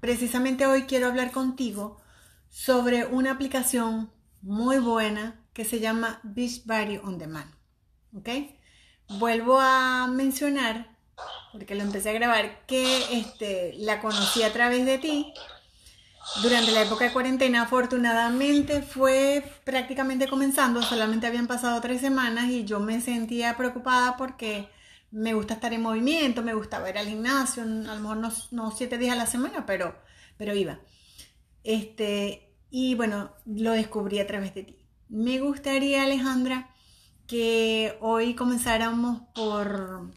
[0.00, 2.00] precisamente hoy quiero hablar contigo
[2.48, 4.10] sobre una aplicación
[4.42, 7.50] muy buena que se llama Beachbody On Demand.
[8.16, 8.28] ¿Ok?
[9.18, 10.96] Vuelvo a mencionar,
[11.52, 15.32] porque lo empecé a grabar, que este, la conocí a través de ti.
[16.42, 22.64] Durante la época de cuarentena, afortunadamente fue prácticamente comenzando, solamente habían pasado tres semanas y
[22.64, 24.68] yo me sentía preocupada porque
[25.10, 28.98] me gusta estar en movimiento, me gustaba ir al gimnasio, a lo mejor no, siete
[28.98, 29.96] días a la semana, pero,
[30.36, 30.80] pero iba.
[31.64, 34.78] Este, y bueno, lo descubrí a través de ti.
[35.08, 36.70] Me gustaría, Alejandra,
[37.26, 40.10] que hoy comenzáramos por,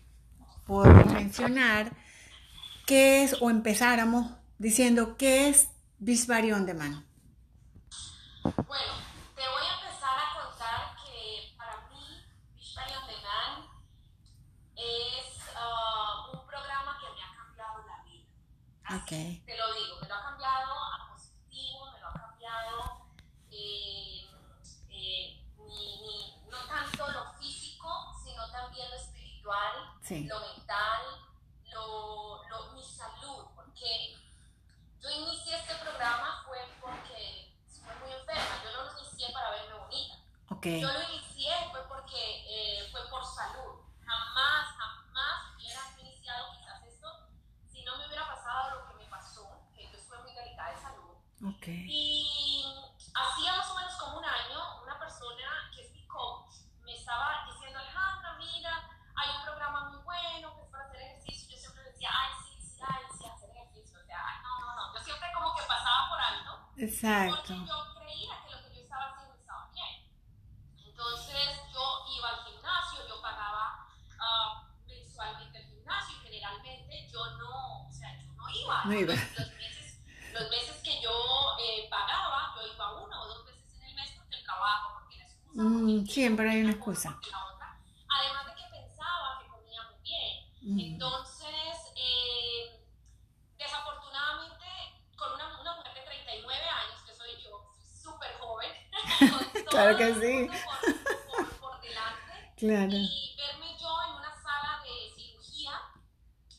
[0.66, 1.92] por mencionar
[2.86, 7.06] qué es, o empezáramos diciendo qué es Bisbari on Demand.
[8.44, 8.94] Bueno,
[9.36, 9.76] te voy a
[10.34, 12.04] contar que para mí
[12.56, 13.66] Bisbari on Demand
[14.76, 18.26] es uh, un programa que me ha cambiado la vida.
[18.92, 19.46] Así Ok.
[19.46, 23.06] Te lo digo, me lo ha cambiado a positivo, me lo ha cambiado
[23.52, 24.28] eh,
[24.90, 25.46] eh,
[26.50, 27.88] no tanto lo físico,
[28.24, 30.26] sino también lo espiritual, Sí.
[30.26, 31.02] lo mental,
[31.74, 34.16] lo, lo- mi salud, porque
[35.02, 39.74] yo inicié este programa fue porque estuve muy enferma, yo no lo inicié para verme
[39.76, 40.16] bonita.
[40.50, 40.66] Ok.
[40.66, 43.80] Yo lo inicié fue porque eh, fue por salud.
[44.06, 44.76] Jamás
[45.56, 47.08] hubiera iniciado quizás esto
[47.72, 50.82] si no me hubiera pasado lo que me pasó, que yo estuve muy delicada de
[51.62, 51.78] salud.
[51.78, 51.88] Ok.
[51.88, 52.66] Y
[53.14, 57.46] hacía más o menos como un año, una persona que es mi coach me estaba
[57.46, 61.56] diciendo, Alejandra, mira, hay un programa muy bueno que es para hacer ejercicio.
[61.56, 64.00] Yo siempre decía, ay, sí, sí, ay, sí, hacer ejercicio.
[64.02, 64.98] O sea, ay, no, no, no.
[64.98, 66.52] Yo siempre como que pasaba por alto.
[66.78, 67.36] Exacto.
[67.38, 70.10] Porque yo creía que lo que yo estaba haciendo estaba bien.
[70.86, 71.84] Entonces yo
[72.18, 73.88] iba al gimnasio, yo pagaba
[74.20, 78.86] ah, mensualmente el gimnasio y generalmente yo no, o sea, yo no iba.
[78.86, 79.14] No iba.
[79.14, 80.00] Los, los meses,
[80.34, 81.12] los meses que yo
[81.60, 85.18] eh, pagaba, yo iba una o dos veces en el mes porque el trabajo, porque
[85.18, 85.62] la excusa.
[85.64, 87.20] Mm, porque siempre hay una cosa.
[88.10, 90.52] Además de que pensaba que comía muy bien.
[90.62, 90.80] Mm.
[90.94, 92.84] Entonces, eh,
[93.58, 94.66] desafortunadamente,
[95.18, 98.72] con una, una mujer de 39 años, que soy yo, súper joven,
[99.20, 100.50] con Claro todo que el sí.
[100.66, 102.92] Por, por, por delante, Claro.
[102.94, 105.72] y verme yo en una sala de cirugía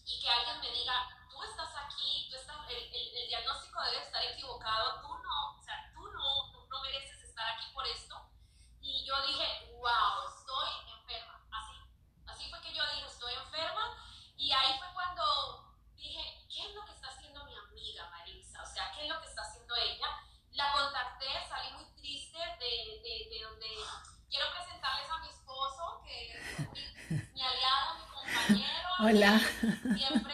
[0.07, 0.95] y que alguien me diga,
[1.31, 5.63] tú estás aquí, tú estás, el, el, el diagnóstico debe estar equivocado, tú no, o
[5.63, 8.17] sea, tú no, no, no mereces estar aquí por esto.
[8.81, 9.47] Y yo dije,
[9.79, 11.39] wow, estoy enferma.
[11.53, 11.77] Así,
[12.27, 13.97] así fue que yo dije, estoy enferma.
[14.37, 18.61] Y ahí fue cuando dije, ¿qué es lo que está haciendo mi amiga Marisa?
[18.63, 20.09] O sea, ¿qué es lo que está haciendo ella?
[20.51, 23.69] La contacté, salí muy triste de, de, de donde
[24.29, 26.59] quiero presentarles a mi esposo, que es
[27.11, 28.89] mi, mi aliado, mi compañero.
[29.05, 29.41] Hola.
[29.97, 30.33] Siempre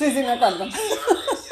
[0.00, 0.64] Sí, sí, me acuerdo.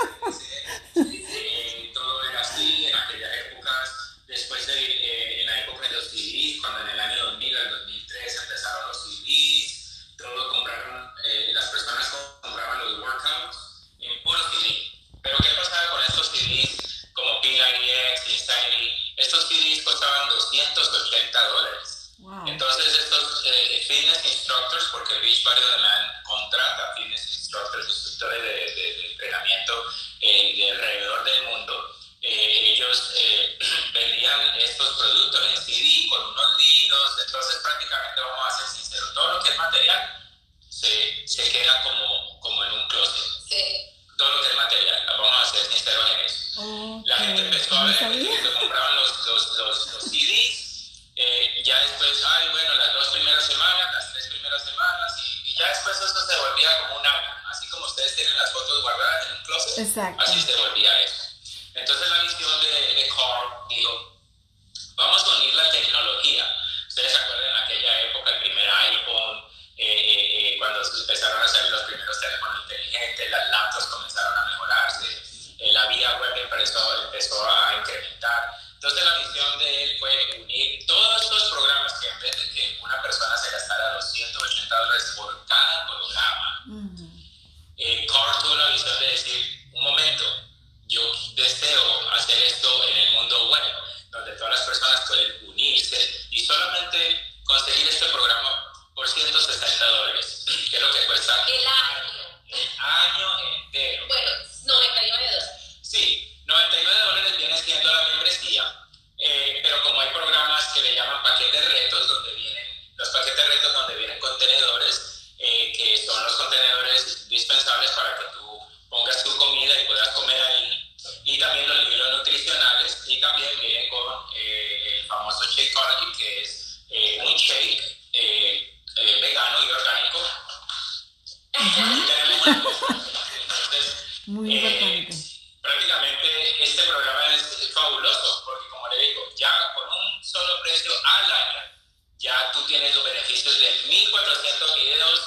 [76.58, 78.58] pero eso empezó a incrementar.
[78.75, 82.78] Entonces la misión de él fue unir todos los programas que en vez de que
[82.82, 87.05] una persona se gastara 280 dólares por cada programa, uh
[87.76, 88.12] eh, -huh.
[88.12, 90.25] Carl tuvo la visión de decir, un momento,
[90.88, 91.00] yo
[91.37, 93.62] deseo hacer esto en el mundo web,
[94.11, 100.76] donde todas las personas pueden unirse y solamente conseguir este programa por 160 dólares, que
[100.76, 104.08] es lo que cuesta el año, el año entero.
[104.08, 104.48] Bueno,
[106.58, 108.64] 99 dólares viene siendo la membresía,
[109.19, 112.66] eh, pero como hay programas que le llaman paquetes retos, donde vienen
[112.96, 118.58] los paquetes retos, donde vienen contenedores, eh, que son los contenedores dispensables para que tú
[118.90, 120.94] pongas tu comida y puedas comer ahí,
[121.25, 126.81] y también los libros nutricionales, y también vienen con eh, el famoso Shakeology, que es
[126.90, 127.82] eh, un shake
[128.14, 130.19] eh, eh, vegano y orgánico.
[142.28, 145.20] ya tú tienes los beneficios de 1.400 videos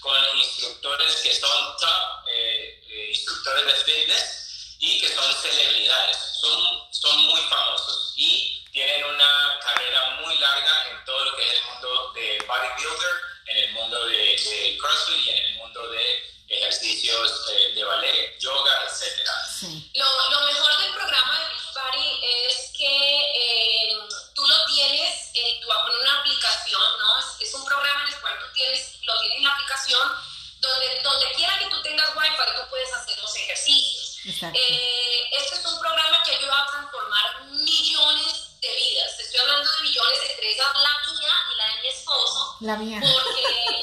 [0.00, 6.60] con instructores que son top, eh, eh, instructores de fitness y que son celebridades, son,
[6.90, 11.62] son muy famosos y tienen una carrera muy larga en todo lo que es el
[11.62, 13.14] mundo de bodybuilder,
[13.46, 18.38] en el mundo de, de CrossFit y en el mundo de ejercicios eh, de ballet,
[18.40, 19.30] yoga, etc.
[19.60, 19.87] Sí.
[34.46, 39.18] Eh, este es un programa que ayuda a transformar millones de vidas.
[39.18, 42.56] Estoy hablando de millones de tres, la mía y la de mi esposo.
[42.60, 43.00] La mía.
[43.00, 43.42] Porque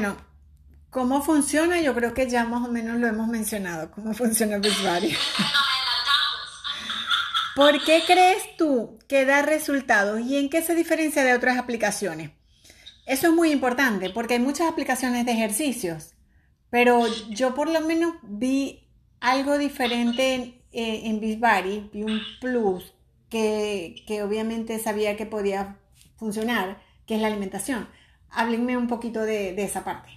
[0.00, 0.16] Bueno,
[0.88, 1.78] ¿cómo funciona?
[1.82, 5.12] Yo creo que ya más o menos lo hemos mencionado, cómo funciona Beachbody.
[7.54, 12.30] ¿Por qué crees tú que da resultados y en qué se diferencia de otras aplicaciones?
[13.04, 16.14] Eso es muy importante porque hay muchas aplicaciones de ejercicios,
[16.70, 18.88] pero yo por lo menos vi
[19.20, 20.42] algo diferente en,
[20.72, 22.94] eh, en Beachbody, vi un plus
[23.28, 25.76] que, que obviamente sabía que podía
[26.16, 27.86] funcionar, que es la alimentación
[28.32, 30.10] háblenme un poquito de, de esa parte.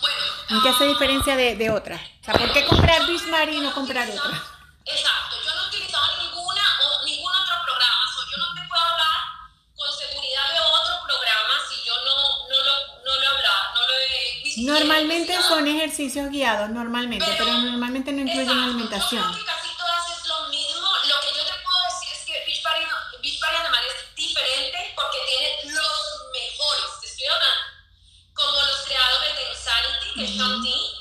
[0.00, 1.96] Bueno, ¿Qué hace ah, diferencia de, de otra?
[1.96, 4.42] O sea, ¿Por qué comprar Bismarck y no comprar otra?
[4.84, 8.02] Exacto, yo no he utilizado ninguna o ningún otro programa.
[8.14, 9.16] So, yo no te puedo hablar
[9.74, 12.14] con seguridad de otro programa si yo no,
[12.48, 13.74] no, lo, no lo he hablado.
[13.74, 19.24] No lo he normalmente son ejercicios guiados, normalmente, pero, normalmente no incluyen alimentación.
[28.36, 30.96] como los creadores de Insanity, que es Sean Dean.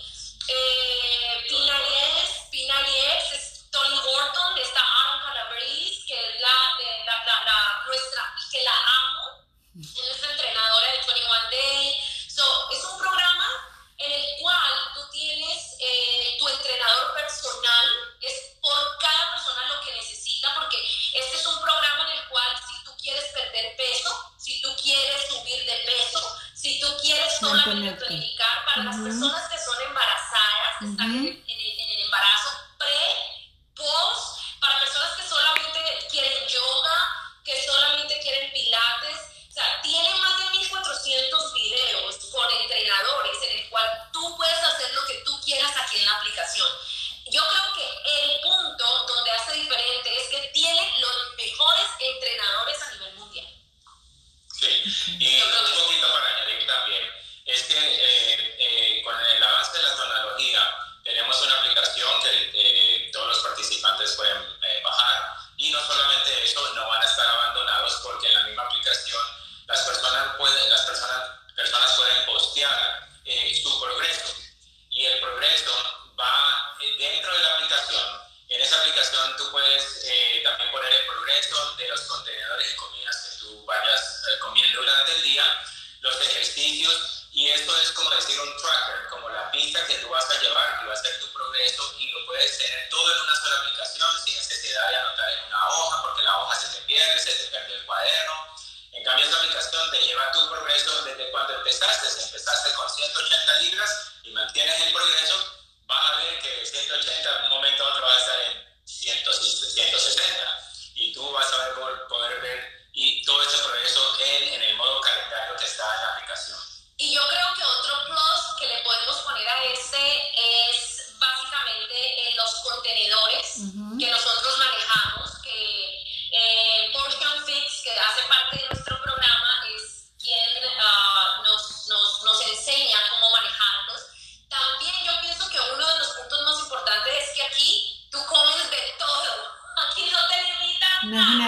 [99.16, 102.10] también esa aplicación te lleva a tu progreso desde cuando empezaste.
[102.10, 105.36] Si empezaste con 180 libras y mantienes el progreso,
[105.88, 110.70] vas a ver que 180 en un momento a otro va a estar en 160.
[110.96, 111.76] Y tú vas a ver,
[112.10, 116.14] poder ver y todo ese progreso en, en el modo calendario que está en la
[116.16, 116.60] aplicación.
[116.98, 122.54] Y yo creo que otro plus que le podemos poner a ese es básicamente los
[122.56, 124.00] contenedores uh -huh.
[124.00, 124.35] que nosotros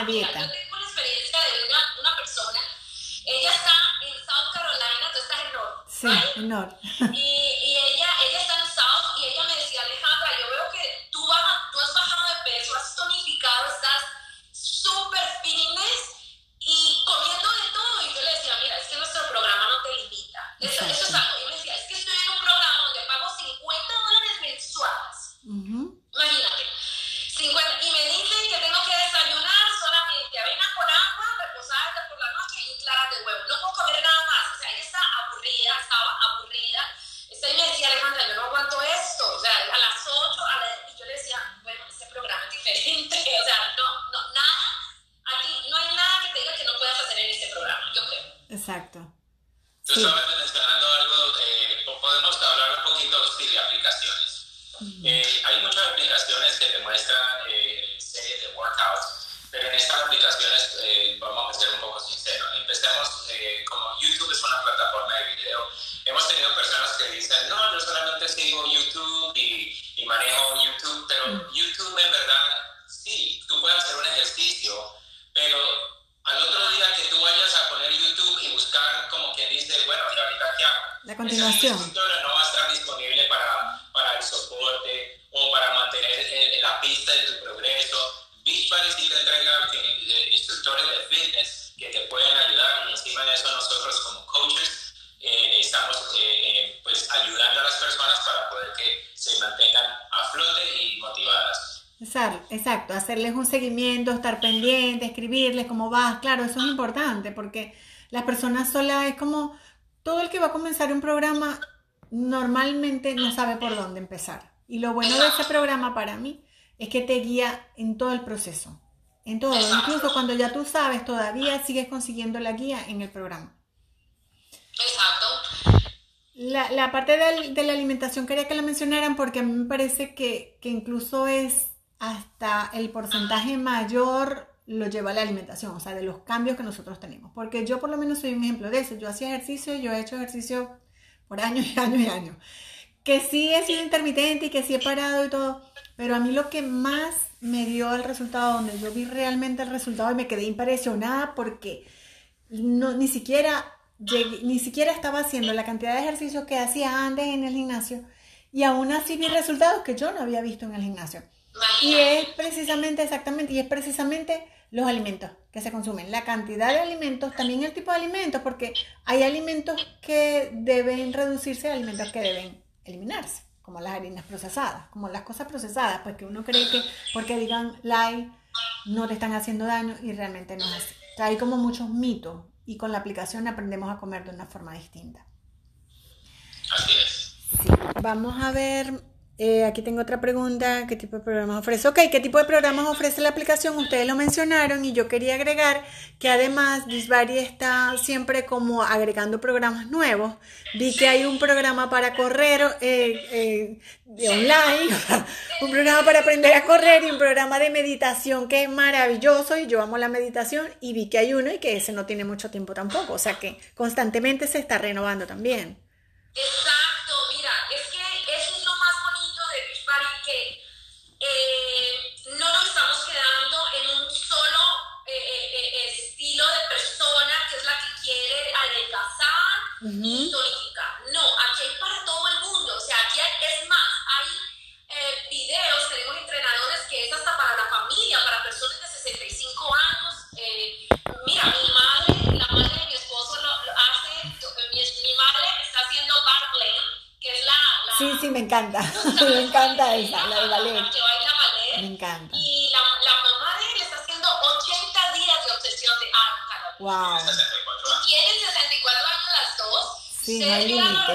[0.08, 2.60] Yo tengo una experiencia de una, una persona,
[3.26, 3.74] ella está
[4.08, 5.84] en South Carolina, tú estás en North.
[5.86, 6.32] Sí, ¿vale?
[6.38, 6.74] en North.
[42.74, 44.68] diferente, o sea, no, no, nada,
[45.26, 48.02] aquí no hay nada que te diga que no puedas hacer en este programa, yo
[48.08, 48.24] creo.
[48.50, 49.14] Exacto.
[102.88, 107.74] Exacto, hacerles un seguimiento, estar pendiente, escribirles cómo vas, claro, eso es importante porque
[108.12, 109.58] las personas solas es como
[110.04, 111.60] todo el que va a comenzar un programa
[112.12, 114.54] normalmente no sabe por dónde empezar.
[114.70, 116.46] Y lo bueno de ese programa para mí
[116.78, 118.80] es que te guía en todo el proceso,
[119.26, 123.54] en todo, incluso cuando ya tú sabes, todavía sigues consiguiendo la guía en el programa.
[124.72, 125.82] Exacto.
[126.36, 129.66] La, la parte de, de, la alimentación quería que la mencionaran porque a mí me
[129.66, 135.80] parece que, que incluso es hasta el porcentaje mayor lo lleva a la alimentación, o
[135.80, 137.32] sea, de los cambios que nosotros tenemos.
[137.34, 138.96] Porque yo por lo menos soy un ejemplo de eso.
[138.96, 140.78] Yo hacía ejercicio, yo he hecho ejercicio
[141.28, 142.36] por años y años y años.
[143.04, 145.62] Que sí he sido intermitente y que sí he parado y todo.
[145.96, 149.70] Pero a mí lo que más me dio el resultado, donde yo vi realmente el
[149.70, 151.88] resultado y me quedé impresionada porque
[152.50, 153.66] no, ni siquiera
[154.00, 158.04] ni siquiera estaba haciendo la cantidad de ejercicios que hacía antes en el gimnasio
[158.52, 161.24] y aún así vi resultados que yo no había visto en el gimnasio.
[161.82, 166.80] Y es precisamente, exactamente, y es precisamente los alimentos que se consumen, la cantidad de
[166.80, 168.74] alimentos, también el tipo de alimentos, porque
[169.06, 175.22] hay alimentos que deben reducirse, alimentos que deben eliminarse, como las harinas procesadas, como las
[175.22, 176.82] cosas procesadas, pues que uno cree que
[177.14, 178.30] porque digan light
[178.86, 180.96] no te están haciendo daño y realmente no es así.
[181.14, 184.46] O sea, hay como muchos mitos y con la aplicación aprendemos a comer de una
[184.46, 185.26] forma distinta.
[186.76, 187.38] Así es.
[187.64, 187.70] Sí.
[188.02, 189.02] Vamos a ver,
[189.40, 191.88] eh, aquí tengo otra pregunta, ¿qué tipo de programas ofrece?
[191.88, 193.78] Ok, ¿qué tipo de programas ofrece la aplicación?
[193.78, 195.86] Ustedes lo mencionaron y yo quería agregar
[196.18, 200.34] que además Disvari está siempre como agregando programas nuevos.
[200.74, 204.96] Vi que hay un programa para correr eh, eh, online,
[205.62, 209.68] un programa para aprender a correr y un programa de meditación que es maravilloso y
[209.68, 212.50] yo amo la meditación y vi que hay uno y que ese no tiene mucho
[212.50, 215.78] tiempo tampoco, o sea que constantemente se está renovando también.
[216.34, 216.97] Exacto,
[248.60, 248.80] encanta.
[249.26, 250.74] me encanta esa, la de ballet.
[250.74, 251.82] La que baila ballet.
[251.82, 252.38] Me encanta.
[252.38, 256.56] Y la, la mamá de él está haciendo 80 días de obsesión de arte.
[256.80, 257.18] Wow.
[257.18, 259.98] Y tienen 64 años las dos.
[260.22, 261.14] Sí, no Ustedes hay límite.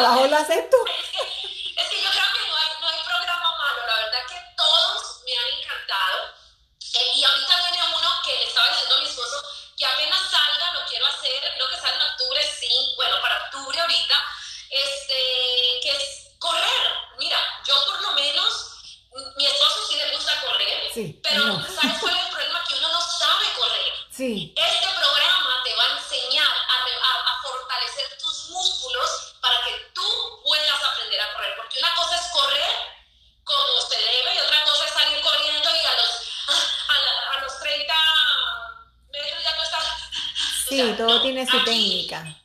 [0.00, 0.76] Haces tú.
[0.86, 4.26] Es que, es que yo creo que no hay, no hay programa malo, la verdad
[4.28, 6.34] que todos me han encantado.
[7.00, 9.42] Eh, y ahorita viene uno que le estaba diciendo a mi esposo
[9.78, 13.80] que apenas salga, lo quiero hacer, creo que sale en octubre, sí, bueno, para octubre
[13.80, 14.16] ahorita,
[14.70, 15.14] este,
[15.82, 16.84] que es correr.
[17.18, 18.52] Mira, yo por lo menos,
[19.36, 21.66] mi esposo sí le gusta correr, Sí, pero no.
[21.66, 22.62] ¿sabes cuál es el problema?
[22.68, 23.92] Que uno no sabe correr.
[24.10, 29.10] Sí, Este programa te va a enseñar a, re- a- a fortalecer tus músculos
[29.42, 31.54] para que tú puedas aprender a correr.
[31.58, 32.70] Porque una cosa es correr
[33.44, 36.10] como se debe y otra cosa es salir corriendo y a los,
[36.88, 37.94] a, la- a los 30
[39.12, 39.84] metros ya no estás.
[39.84, 42.36] o sí, sea, todo no, tiene su aquí- técnica.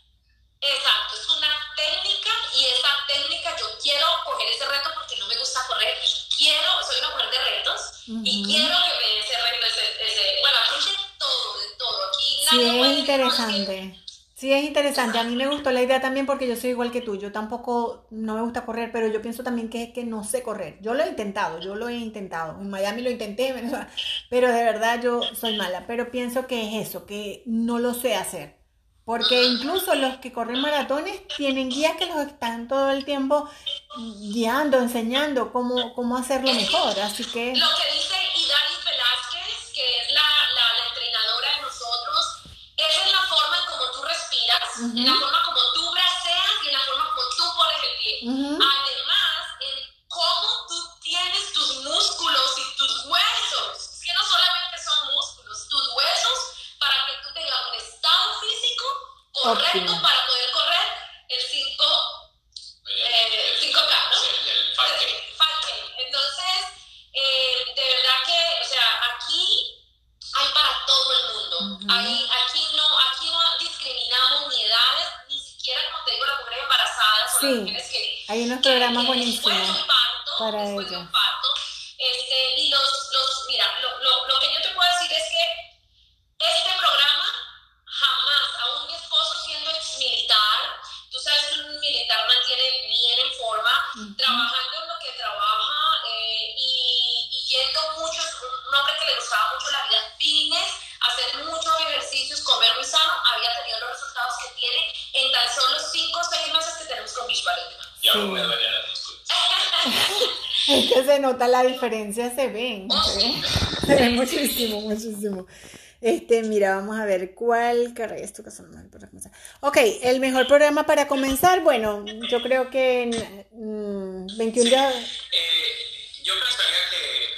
[0.64, 5.38] Exacto, es una técnica y esa técnica yo quiero coger ese reto porque no me
[5.38, 8.46] gusta correr y quiero, soy una mujer de retos y Ujú.
[8.52, 12.46] quiero que me dé ese reto, ese, ese, bueno, aquí de todo, de todo, aquí
[12.48, 13.31] Sí, nadie es puede decir, "No, es que
[14.42, 15.20] Sí, es interesante.
[15.20, 17.16] A mí me gustó la idea también porque yo soy igual que tú.
[17.16, 20.42] Yo tampoco no me gusta correr, pero yo pienso también que es que no sé
[20.42, 20.80] correr.
[20.82, 22.60] Yo lo he intentado, yo lo he intentado.
[22.60, 23.54] En Miami lo intenté,
[24.32, 25.86] pero de verdad yo soy mala.
[25.86, 28.58] Pero pienso que es eso, que no lo sé hacer.
[29.06, 33.48] Porque incluso los que corren maratones tienen guías que los están todo el tiempo
[34.22, 37.00] guiando, enseñando cómo, cómo hacerlo mejor.
[37.00, 42.42] Así que Lo que dice Idalis Velázquez, que es la, la, la entrenadora de nosotros,
[42.78, 44.02] esa es la forma en cómo tú
[44.82, 44.98] respiras, Ujú.
[44.98, 48.14] en la forma como tú braceas y en la forma como tú pones el pie.
[48.24, 48.54] Ujú.
[48.62, 53.72] Además, en cómo tú tienes tus músculos y tus huesos.
[53.78, 56.38] Es que no solamente son músculos, tus huesos
[56.80, 58.86] para que tú tengas un estado físico
[59.44, 60.21] correcto para
[79.70, 80.88] un parto, para después
[110.94, 112.88] que se nota la diferencia, se ven.
[113.86, 115.48] Se ven, muchísimo, muchísimo.
[116.02, 119.32] Este, mira, vamos a ver cuál carrera es tu caso para comenzar.
[119.60, 123.12] Ok, el mejor programa para comenzar, bueno, yo creo que
[123.52, 124.96] mm, 21 días.
[125.32, 127.30] Eh, yo pensaría que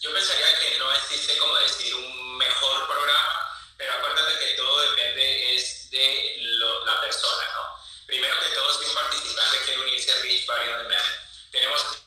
[0.00, 3.34] yo pensaría que no existe como decir un mejor programa,
[3.76, 7.82] pero acuérdate que todo depende es de lo- la persona, ¿no?
[8.06, 11.10] Primero que todo, si un participante quiere unirse a Beach Body on Demand,
[11.50, 12.01] tenemos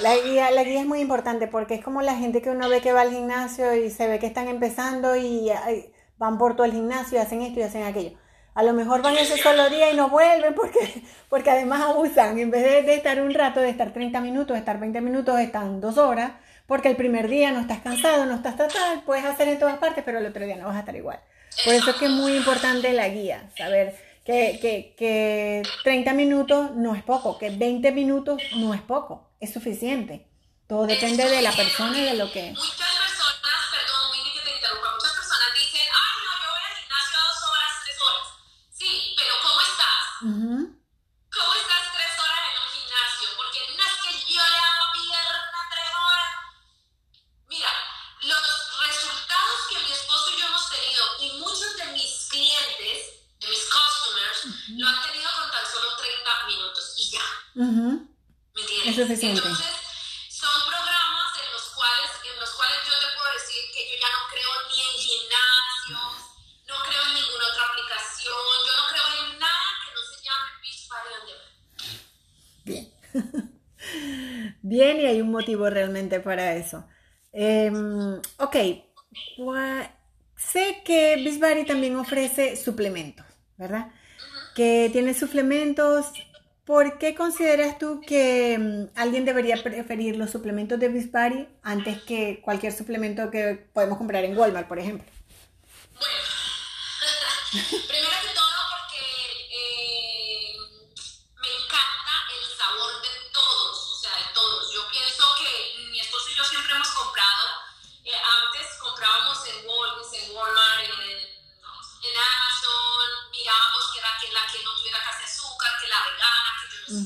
[0.00, 2.80] La guía, la guía es muy importante porque es como la gente que uno ve
[2.80, 5.50] que va al gimnasio y se ve que están empezando y
[6.18, 8.18] van por todo el gimnasio y hacen esto y hacen aquello.
[8.54, 12.38] A lo mejor van ese solo día y no vuelven porque, porque además abusan.
[12.38, 15.40] En vez de, de estar un rato, de estar 30 minutos, de estar 20 minutos,
[15.40, 16.32] están dos horas.
[16.66, 20.04] Porque el primer día no estás cansado, no estás total, puedes hacer en todas partes,
[20.04, 21.20] pero el otro día no vas a estar igual.
[21.64, 26.70] Por eso es que es muy importante la guía, saber que, que, que 30 minutos
[26.76, 30.26] no es poco, que 20 minutos no es poco, es suficiente.
[30.66, 32.54] Todo depende de la persona y de lo que...
[58.84, 59.38] Es suficiente.
[59.38, 59.66] Entonces,
[60.28, 64.10] son programas en los cuales, en los cuales yo te puedo decir que yo ya
[64.10, 66.12] no creo ni en gimnasios,
[66.66, 70.50] no creo en ninguna otra aplicación, yo no creo en nada que no se llame
[70.62, 71.52] Beach Party on Demand.
[72.64, 72.84] Bien.
[74.62, 76.84] Bien, y hay un motivo realmente para eso.
[77.32, 78.56] Em, ok,
[80.36, 83.92] sé que Beachbody también ofrece suplementos, ¿verdad?
[84.56, 86.12] Que tiene suplementos.
[86.72, 92.40] ¿Por qué consideras tú que mm, alguien debería preferir los suplementos de Beachbody antes que
[92.42, 95.06] cualquier suplemento que podemos comprar en Walmart, por ejemplo?
[97.52, 98.11] Primero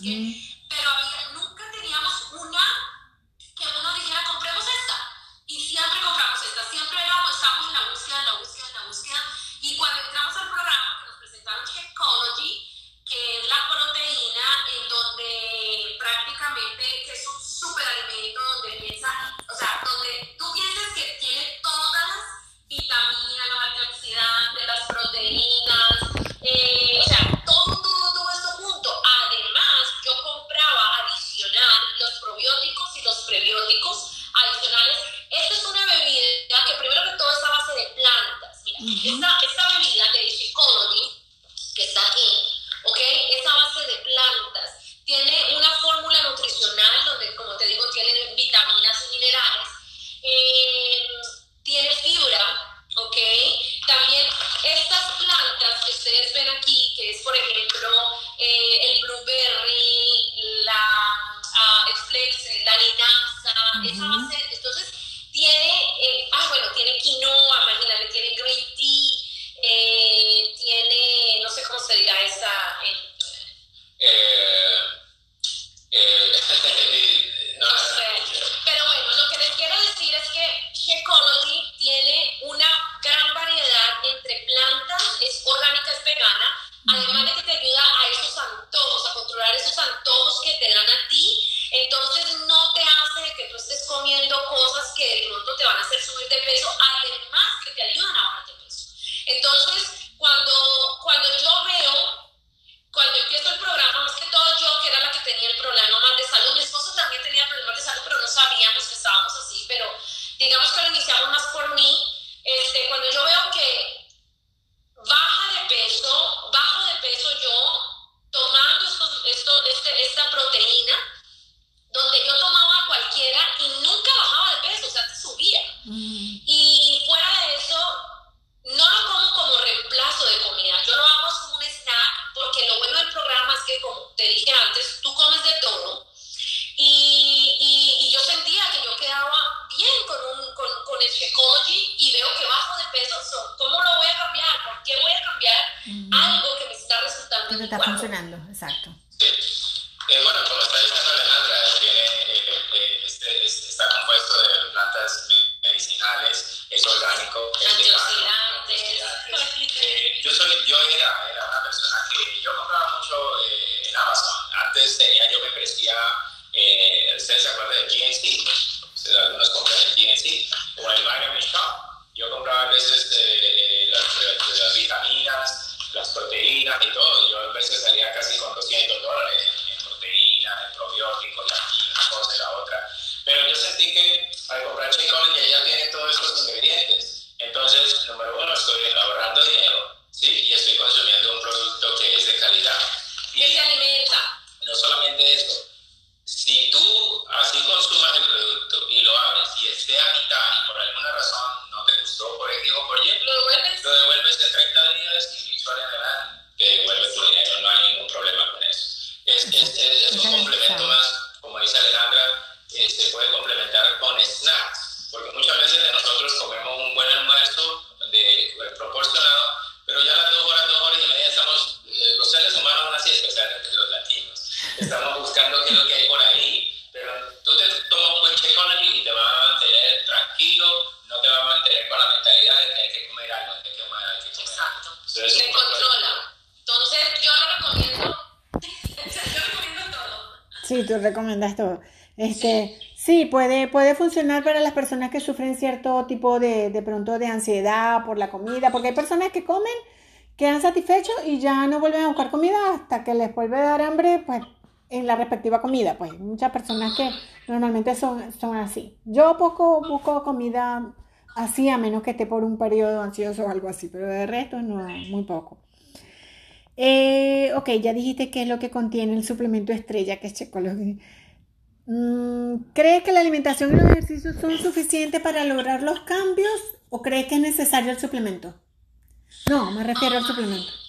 [0.07, 0.46] que
[147.57, 147.93] te mi está cuerpo?
[147.93, 148.91] funcionando, exacto.
[149.19, 149.27] Sí.
[150.09, 155.27] Eh, bueno, como está diciendo Alejandra, tiene, eh, eh, este, este- está compuesto de plantas
[155.29, 158.07] me- medicinales, es orgánico, es vegano.
[158.69, 163.15] Eh, yo, soy, yo era, era una persona que yo compraba mucho
[163.49, 164.35] eh, en Amazon.
[164.67, 165.95] Antes tenía yo membresía,
[166.53, 168.85] eh, ¿ustedes se acuerdan de GNC?
[168.95, 171.77] Ustedes algunos compran en GNC o el Vitamin Shop.
[172.15, 175.66] Yo compraba a veces eh, las, las vitaminas,
[175.97, 177.31] las proteínas y todo.
[177.31, 182.11] Yo a veces salía casi con 200 dólares en, proteínas, en probióticos, y aquí una
[182.11, 182.89] cosa y la otra.
[183.25, 187.35] Pero yo sentí que al comprar Shakeology ya tiene todos estos ingredientes.
[187.39, 190.49] Entonces, número uno, estoy ahorrando dinero, ¿sí?
[190.49, 192.79] Y estoy consumiendo un producto que es de calidad.
[193.35, 194.43] Que se alimenta.
[194.63, 195.67] No solamente eso,
[196.25, 200.81] si tú así consumas el producto y lo abres y esté a mitad y por
[200.81, 203.85] alguna razón no te gustó por X o por Y, Lo devuelves.
[203.85, 207.93] lo devuelves en 30 días y visual en adelante te devuelve tu dinero, no hay
[207.93, 208.87] ningún problema con eso.
[209.27, 214.21] Es, es, es, es un complemento más, como dice Alejandra, eh, se puede complementar con
[214.21, 219.45] snacks, porque muchas veces de nosotros comemos un buen almuerzo de, eh, proporcionado,
[219.87, 222.83] pero ya a las dos horas, dos horas y media estamos, eh, los seres humanos
[222.85, 227.11] aún así, especialmente los latinos, estamos buscando qué es lo que hay por ahí, pero
[227.43, 230.67] tú te tomas un buen Shakeology y te va a mantener tranquilo,
[231.09, 233.69] no te va a mantener con la mentalidad de que hay que comer algo, que
[233.71, 234.45] hay que comer algo, hay que comer algo.
[234.45, 234.91] Exacto.
[235.09, 236.35] Entonces, Te controla.
[236.59, 238.17] Entonces, yo lo recomiendo.
[239.33, 240.37] yo recomiendo todo.
[240.69, 241.81] Sí, tú recomiendas todo.
[242.17, 242.96] Este, sí,
[243.31, 248.05] puede, puede funcionar para las personas que sufren cierto tipo de, de pronto de ansiedad
[248.05, 249.73] por la comida, porque hay personas que comen,
[250.37, 253.83] quedan satisfechos y ya no vuelven a buscar comida hasta que les vuelve a dar
[253.83, 254.43] hambre, pues,
[254.91, 255.97] en la respectiva comida.
[255.99, 257.11] Pues muchas personas que
[257.49, 258.97] normalmente son, son así.
[259.05, 260.93] Yo poco busco comida
[261.37, 264.61] así, a menos que esté por un periodo ansioso o algo así, pero de resto
[264.63, 265.59] no, muy poco.
[266.77, 270.99] Eh, ok, ya dijiste qué es lo que contiene el suplemento estrella, que es Shakeology.
[271.87, 277.01] Mm, ¿Crees que la alimentación y los ejercicios son suficientes para lograr los cambios o
[277.01, 278.55] crees que es necesario el suplemento?
[279.49, 280.86] No, me refiero al suplemento.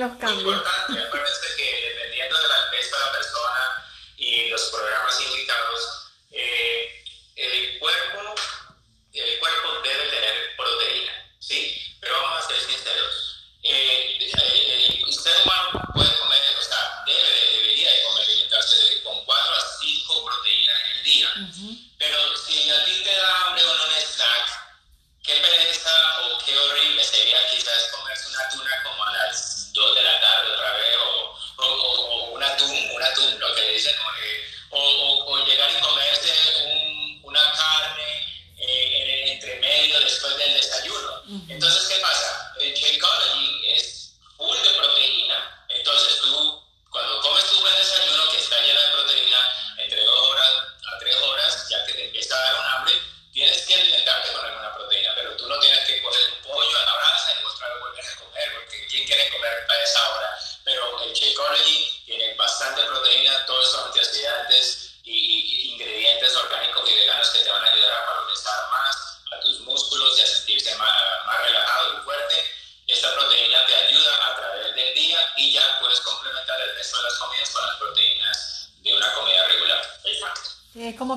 [0.00, 0.62] los cambios.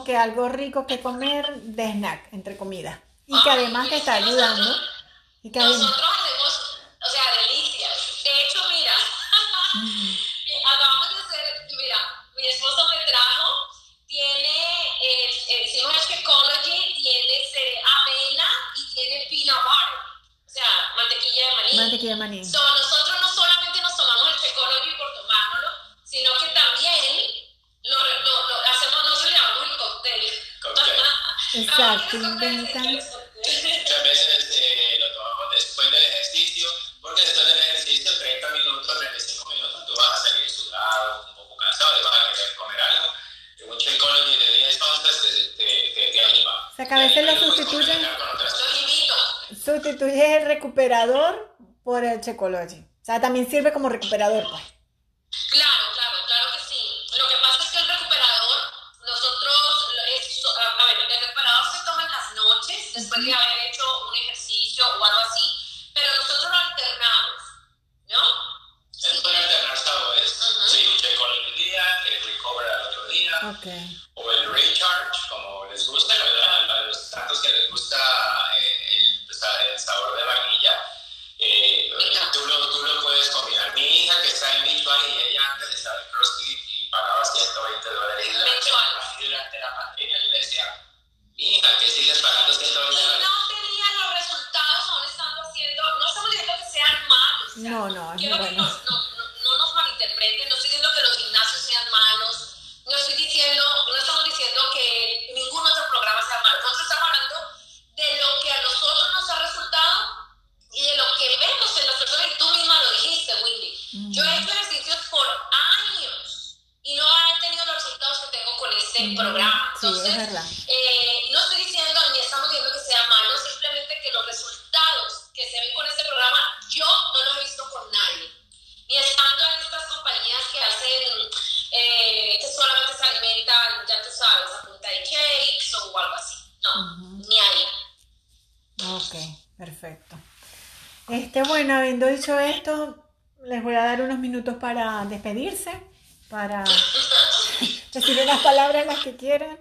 [0.03, 2.99] que algo rico que comer de snack, entre comidas.
[3.27, 4.75] Y que además te está ayudando.
[5.41, 5.93] Y que además...
[32.13, 32.83] que inventan.
[32.83, 36.69] Que a veces eh, lo tomamos después del ejercicio,
[37.01, 41.57] porque después del ejercicio, 30 minutos, 35 minutos, tú vas a salir sudado, un poco
[41.57, 43.07] cansado, te vas a querer comer algo.
[43.57, 46.69] Y un shakeology de 10 onzas te, te, te, te anima.
[46.71, 48.07] O sea, que a veces lo sustituyen.
[49.63, 52.79] Sustituyes el recuperador por el shakeology.
[52.79, 54.62] O sea, también sirve como recuperador, pues.
[74.53, 75.02] your HR
[141.53, 142.97] bueno, habiendo dicho esto,
[143.45, 145.69] les voy a dar unos minutos para despedirse,
[146.27, 146.63] para
[147.93, 149.59] decir unas palabras las que quieran,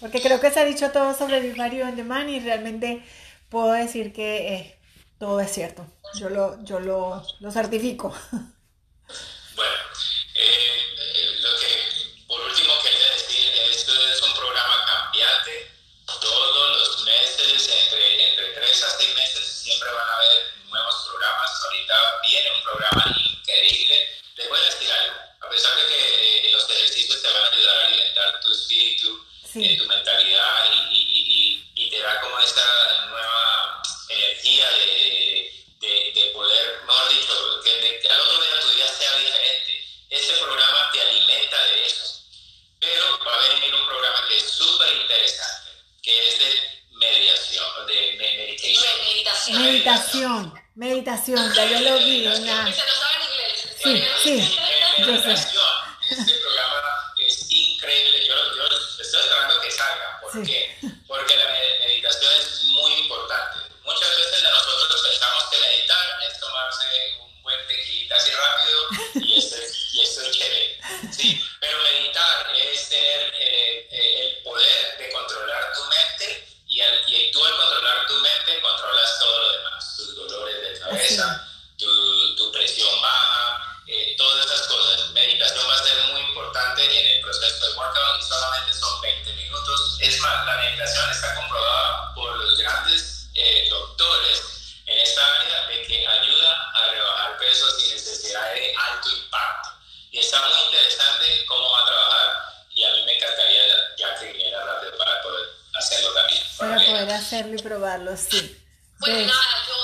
[0.00, 3.00] porque creo que se ha dicho todo sobre el usuario on demand y realmente
[3.48, 4.78] puedo decir que eh,
[5.20, 5.86] todo es cierto.
[6.18, 8.12] Yo lo, yo lo, lo certifico.
[51.26, 52.26] ya yo lo vi.
[52.26, 52.72] Una...
[53.82, 54.58] Sí, sí.
[100.34, 103.62] Está muy interesante cómo va a trabajar y a mí me encantaría
[103.96, 106.42] ya que viniera rápido para poder hacerlo también.
[106.58, 108.60] Para poder hacerlo y probarlo, sí.
[109.00, 109.83] Pues De- nada, yo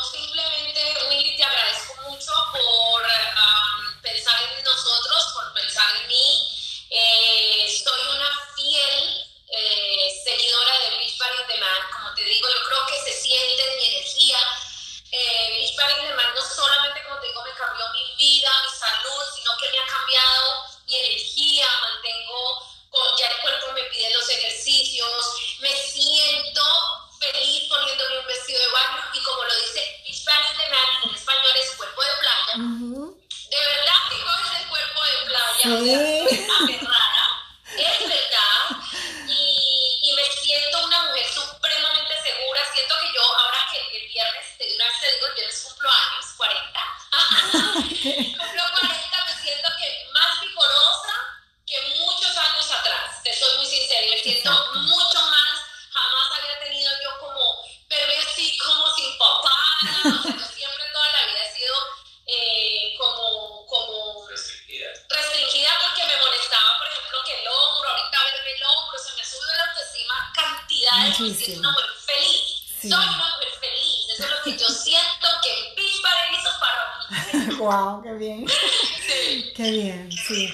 [77.58, 78.46] Wow, qué bien.
[78.48, 79.52] Sí.
[79.56, 80.52] Qué bien, sí.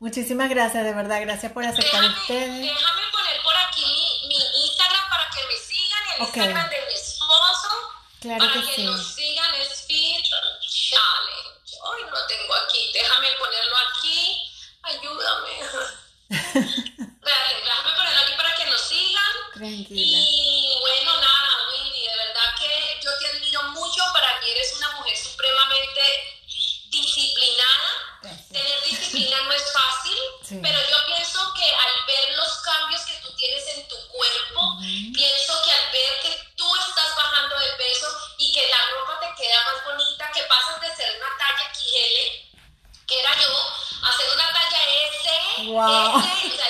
[0.00, 1.20] Muchísimas gracias, de verdad.
[1.20, 2.60] Gracias por aceptar Déjame, ustedes.
[2.62, 3.84] déjame poner por aquí
[4.28, 4.34] mi, mi
[4.66, 6.36] Instagram para que me sigan, el Ok.
[6.36, 7.68] Instagram de mi esposo.
[8.20, 8.84] Claro para que que sí.
[8.84, 9.14] nos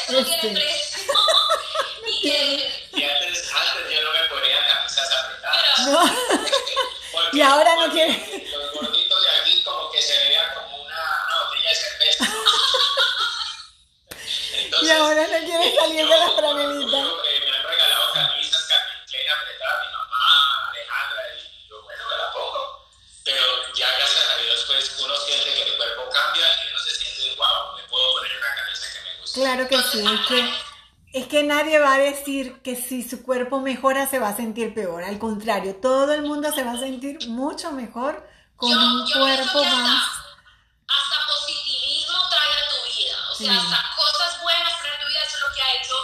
[0.08, 0.40] S, o sea,
[32.44, 35.02] decir que si su cuerpo mejora se va a sentir peor.
[35.04, 38.26] Al contrario, todo el mundo se va a sentir mucho mejor
[38.56, 40.04] con yo, un yo cuerpo que hasta, más.
[40.88, 43.16] hasta positivismo trae a tu vida.
[43.30, 43.58] O sea, Sí.
[43.58, 45.20] hasta cosas buenas trae a tu vida.
[45.26, 45.94] Eso es lo que ha hecho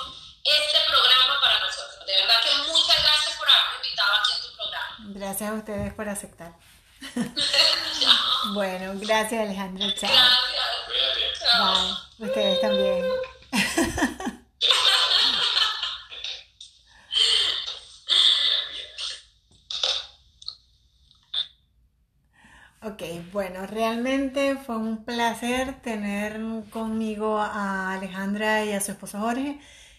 [0.44, 2.06] este programa para nosotros.
[2.06, 4.96] De verdad que muchas gracias por haberme invitado aquí en tu programa.
[5.18, 6.52] Gracias a ustedes por aceptar.
[8.54, 9.90] Bueno, gracias Alejandro.
[9.92, 10.08] Chao.
[10.10, 11.98] Gracias.
[12.18, 12.28] Bye.
[12.28, 13.04] Ustedes también.
[22.80, 23.02] Ok,
[23.32, 29.58] bueno, realmente fue un placer tener conmigo a Alejandra y a su esposo Jorge,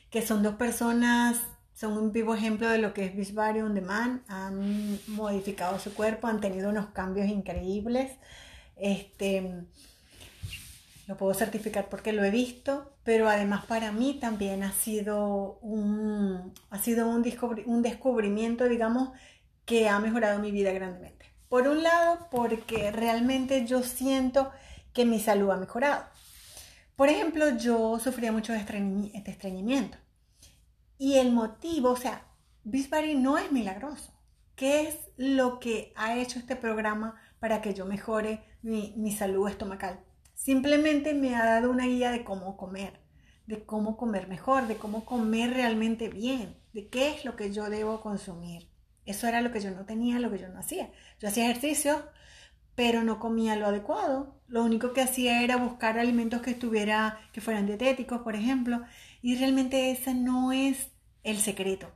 [0.10, 1.38] que son dos personas,
[1.74, 6.28] son un vivo ejemplo de lo que es Beachbody On Demand, han modificado su cuerpo,
[6.28, 8.12] han tenido unos cambios increíbles.
[8.78, 9.66] Este,
[11.08, 16.54] lo puedo certificar porque lo he visto, pero además para mí también ha sido un,
[16.70, 17.26] ha sido un,
[17.66, 19.10] un descubrimiento, digamos,
[19.66, 21.19] que ha mejorado mi vida grandemente.
[21.50, 24.52] Por un lado, porque realmente yo siento
[24.94, 26.06] que mi salud ha mejorado.
[26.96, 29.98] Por ejemplo, yo sufría mucho de estreñi- de estreñimiento.
[31.00, 32.28] Y el motivo, o sea,
[32.64, 34.14] Beachbody no es milagroso.
[34.56, 39.50] ¿Qué es lo que ha hecho este programa para que yo mejore mi, mi salud
[39.50, 40.02] estomacal?
[40.36, 43.00] Simplemente me ha dado una guía de cómo comer,
[43.48, 47.70] de cómo comer mejor, de cómo comer realmente bien, de qué es lo que yo
[47.70, 48.69] debo consumir.
[49.10, 50.92] Eso era lo que yo no tenía, lo que yo no hacía.
[51.20, 52.08] Yo hacía ejercicio,
[52.76, 54.40] pero no comía lo adecuado.
[54.48, 58.84] Lo único que hacía era buscar alimentos que estuviera, que fueran dietéticos, por ejemplo,
[59.24, 60.92] y realmente ese no es
[61.24, 61.92] el secreto.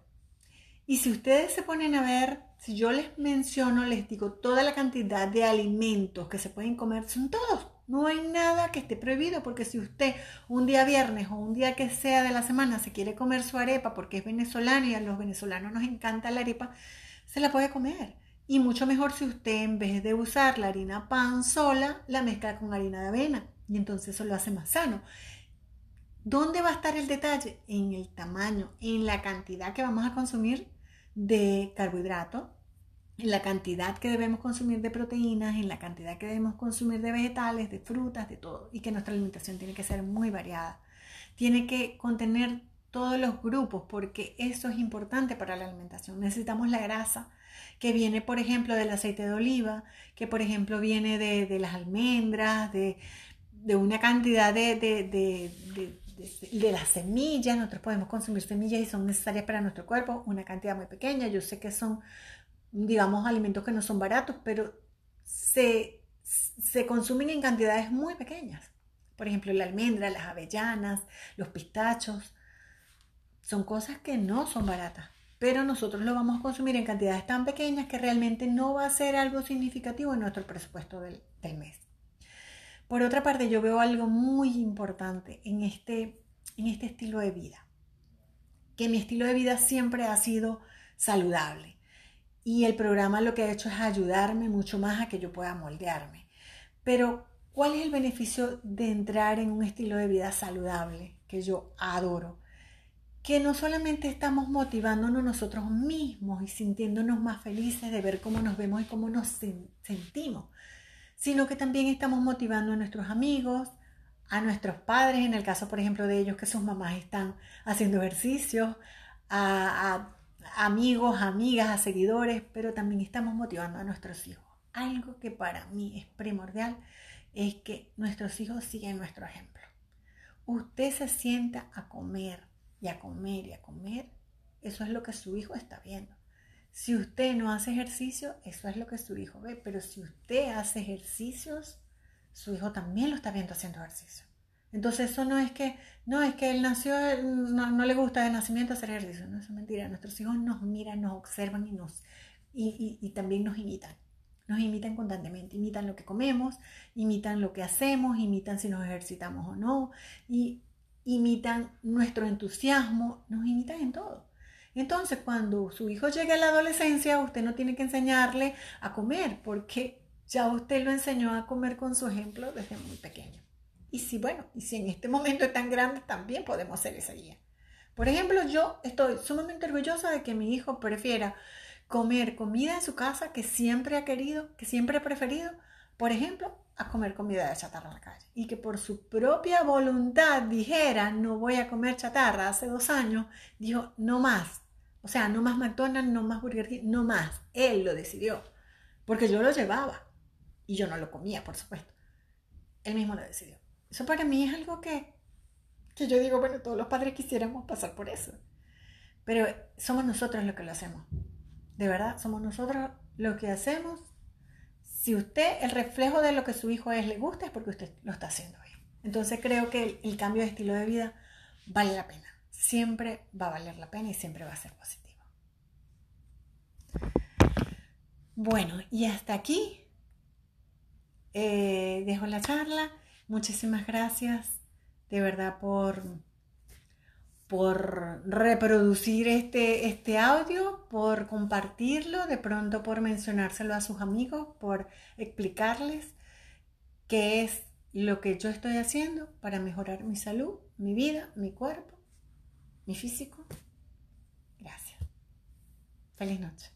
[0.88, 4.74] Y si ustedes se ponen a ver, si yo les menciono, les digo toda la
[4.74, 7.68] cantidad de alimentos que se pueden comer, son todos.
[7.86, 10.16] No hay nada que esté prohibido porque si usted
[10.47, 13.57] un día viernes o un día que sea de la semana se quiere comer su
[13.57, 16.74] arepa porque es venezolano y a los venezolanos nos encanta la arepa,
[17.34, 18.15] se la puede comer.
[18.45, 22.59] Y mucho mejor si usted en vez de usar la harina pan sola, la mezcla
[22.59, 23.47] con harina de avena.
[23.67, 25.01] Y entonces eso lo hace más sano.
[26.23, 27.59] ¿Dónde va a estar el detalle?
[27.67, 30.67] En el tamaño, en la cantidad que vamos a consumir
[31.15, 32.43] de carbohidratos,
[33.17, 37.13] en la cantidad que debemos consumir de proteínas, en la cantidad que debemos consumir de
[37.13, 38.69] vegetales, de frutas, de todo.
[38.71, 40.79] Y que nuestra alimentación tiene que ser muy variada.
[41.36, 42.61] Tiene que contener
[42.93, 46.21] todos los grupos porque eso es importante para la alimentación.
[46.21, 47.29] Necesitamos la grasa
[47.79, 49.83] que viene, por ejemplo, del aceite de oliva,
[50.15, 52.95] que por ejemplo viene de, las almendras, de,
[53.75, 55.51] una cantidad de, de,
[56.71, 57.57] las semillas.
[57.57, 61.27] Nosotros podemos consumir semillas y son necesarias para nuestro cuerpo, una cantidad muy pequeña.
[61.27, 61.99] Yo sé que son
[62.73, 64.73] digamos, alimentos que no son baratos, pero
[65.23, 66.01] se,
[66.87, 68.71] consumen en cantidades muy pequeñas.
[69.15, 71.01] Por ejemplo, la almendra, las avellanas,
[71.37, 72.33] los pistachos,
[73.43, 77.45] son cosas que no son baratas, pero nosotros lo vamos a consumir en cantidades tan
[77.45, 81.21] pequeñas que realmente no va a ser algo significativo en nuestro presupuesto del,
[81.57, 81.77] mes.
[82.87, 86.23] Por otra parte, yo veo algo muy importante en este,
[86.57, 87.67] en este estilo de vida,
[88.77, 90.61] que mi estilo de vida siempre ha sido
[90.95, 91.77] saludable
[92.45, 95.55] y el programa lo que ha hecho es ayudarme mucho más a que yo pueda
[95.55, 96.27] moldearme.
[96.83, 101.73] Pero, ¿cuál es el beneficio de entrar en un estilo de vida saludable que yo
[101.77, 102.39] adoro?
[103.24, 108.57] Que no solamente estamos motivándonos nosotros mismos y sintiéndonos más felices de ver cómo nos
[108.57, 109.39] vemos y cómo nos
[109.82, 110.45] sentimos,
[111.15, 113.69] sino que también estamos motivando a nuestros amigos,
[114.30, 118.01] a nuestros padres, en el caso, por ejemplo, de ellos que sus mamás están haciendo
[118.01, 118.76] ejercicios,
[119.30, 120.15] a,
[120.55, 124.43] a amigos, amigas, a seguidores, pero también estamos motivando a nuestros hijos.
[124.74, 126.78] Algo que para mí es primordial
[127.34, 129.61] es que nuestros hijos siguen nuestro ejemplo.
[130.45, 132.52] Usted se sienta a comer
[132.84, 134.09] y a comer y a comer,
[134.61, 136.13] eso es lo que su hijo está viendo.
[136.73, 140.49] Si usted no hace ejercicio, eso es lo que su hijo ve, pero si usted
[140.49, 141.79] hace ejercicios,
[142.34, 144.25] su hijo también lo está viendo haciendo ejercicio.
[144.73, 148.73] Entonces eso no es que, no, es que él nació, no, le gusta de nacimiento
[148.73, 149.88] hacer ejercicio, no, es mentira.
[149.88, 152.03] Nuestros hijos nos miran, nos observan y, nos,
[152.53, 153.95] y, también nos imitan.
[154.47, 156.57] Nos imitan constantemente, imitan lo que comemos,
[156.95, 159.91] imitan lo que hacemos, imitan si nos ejercitamos o no,
[160.27, 160.63] y
[161.05, 164.25] imitan nuestro entusiasmo, nos imitan en todo.
[164.75, 169.39] Entonces, cuando su hijo llegue a la adolescencia, usted no tiene que enseñarle a comer,
[169.43, 173.41] porque ya usted lo enseñó a comer con su ejemplo desde muy pequeño.
[173.91, 177.13] Y si, bueno, y si en este momento es tan grande, también podemos ser esa
[177.13, 177.37] guía.
[177.95, 181.35] Por ejemplo, yo estoy sumamente orgullosa de que mi hijo prefiera
[181.87, 185.51] comer comida en su casa que siempre ha querido, que siempre ha preferido,
[185.97, 188.25] por ejemplo, a comer comida de chatarra en la calle.
[188.33, 192.49] Y que por su propia voluntad dijera, no voy a comer chatarra.
[192.49, 193.27] Hace dos años
[193.59, 194.61] dijo, no más.
[195.01, 197.41] O sea, no más McDonald's, no más Burger King, no más.
[197.53, 198.43] Él lo decidió.
[199.05, 200.01] Porque yo lo llevaba.
[200.65, 201.93] Y yo no lo comía, por supuesto.
[202.83, 203.57] Él mismo lo decidió.
[203.91, 205.13] Eso para mí es algo que,
[205.95, 208.31] que yo digo, bueno, todos los padres quisiéramos pasar por eso.
[209.25, 211.05] Pero somos nosotros los que lo hacemos.
[211.77, 213.99] De verdad, somos nosotros los que hacemos.
[215.03, 217.91] Si usted, el reflejo de lo que su hijo es, le gusta, es porque usted
[218.03, 218.79] lo está haciendo bien.
[219.03, 221.13] Entonces creo que el, cambio de estilo de vida
[221.65, 222.23] vale la pena.
[222.51, 225.21] Siempre va a valer la pena y siempre va a ser positivo.
[228.35, 229.81] Bueno, y hasta aquí
[231.33, 232.89] eh, dejo la charla.
[233.27, 234.61] Muchísimas gracias
[235.09, 236.01] de verdad por,
[237.53, 244.87] por reproducir este, este audio, por compartirlo, de pronto por mencionárselo a sus amigos, por
[245.17, 246.15] explicarles
[247.07, 251.95] qué es lo que yo estoy haciendo para mejorar mi salud, mi vida, mi cuerpo,
[252.87, 253.45] mi físico.
[254.57, 254.99] Gracias.
[256.15, 256.73] Feliz noche.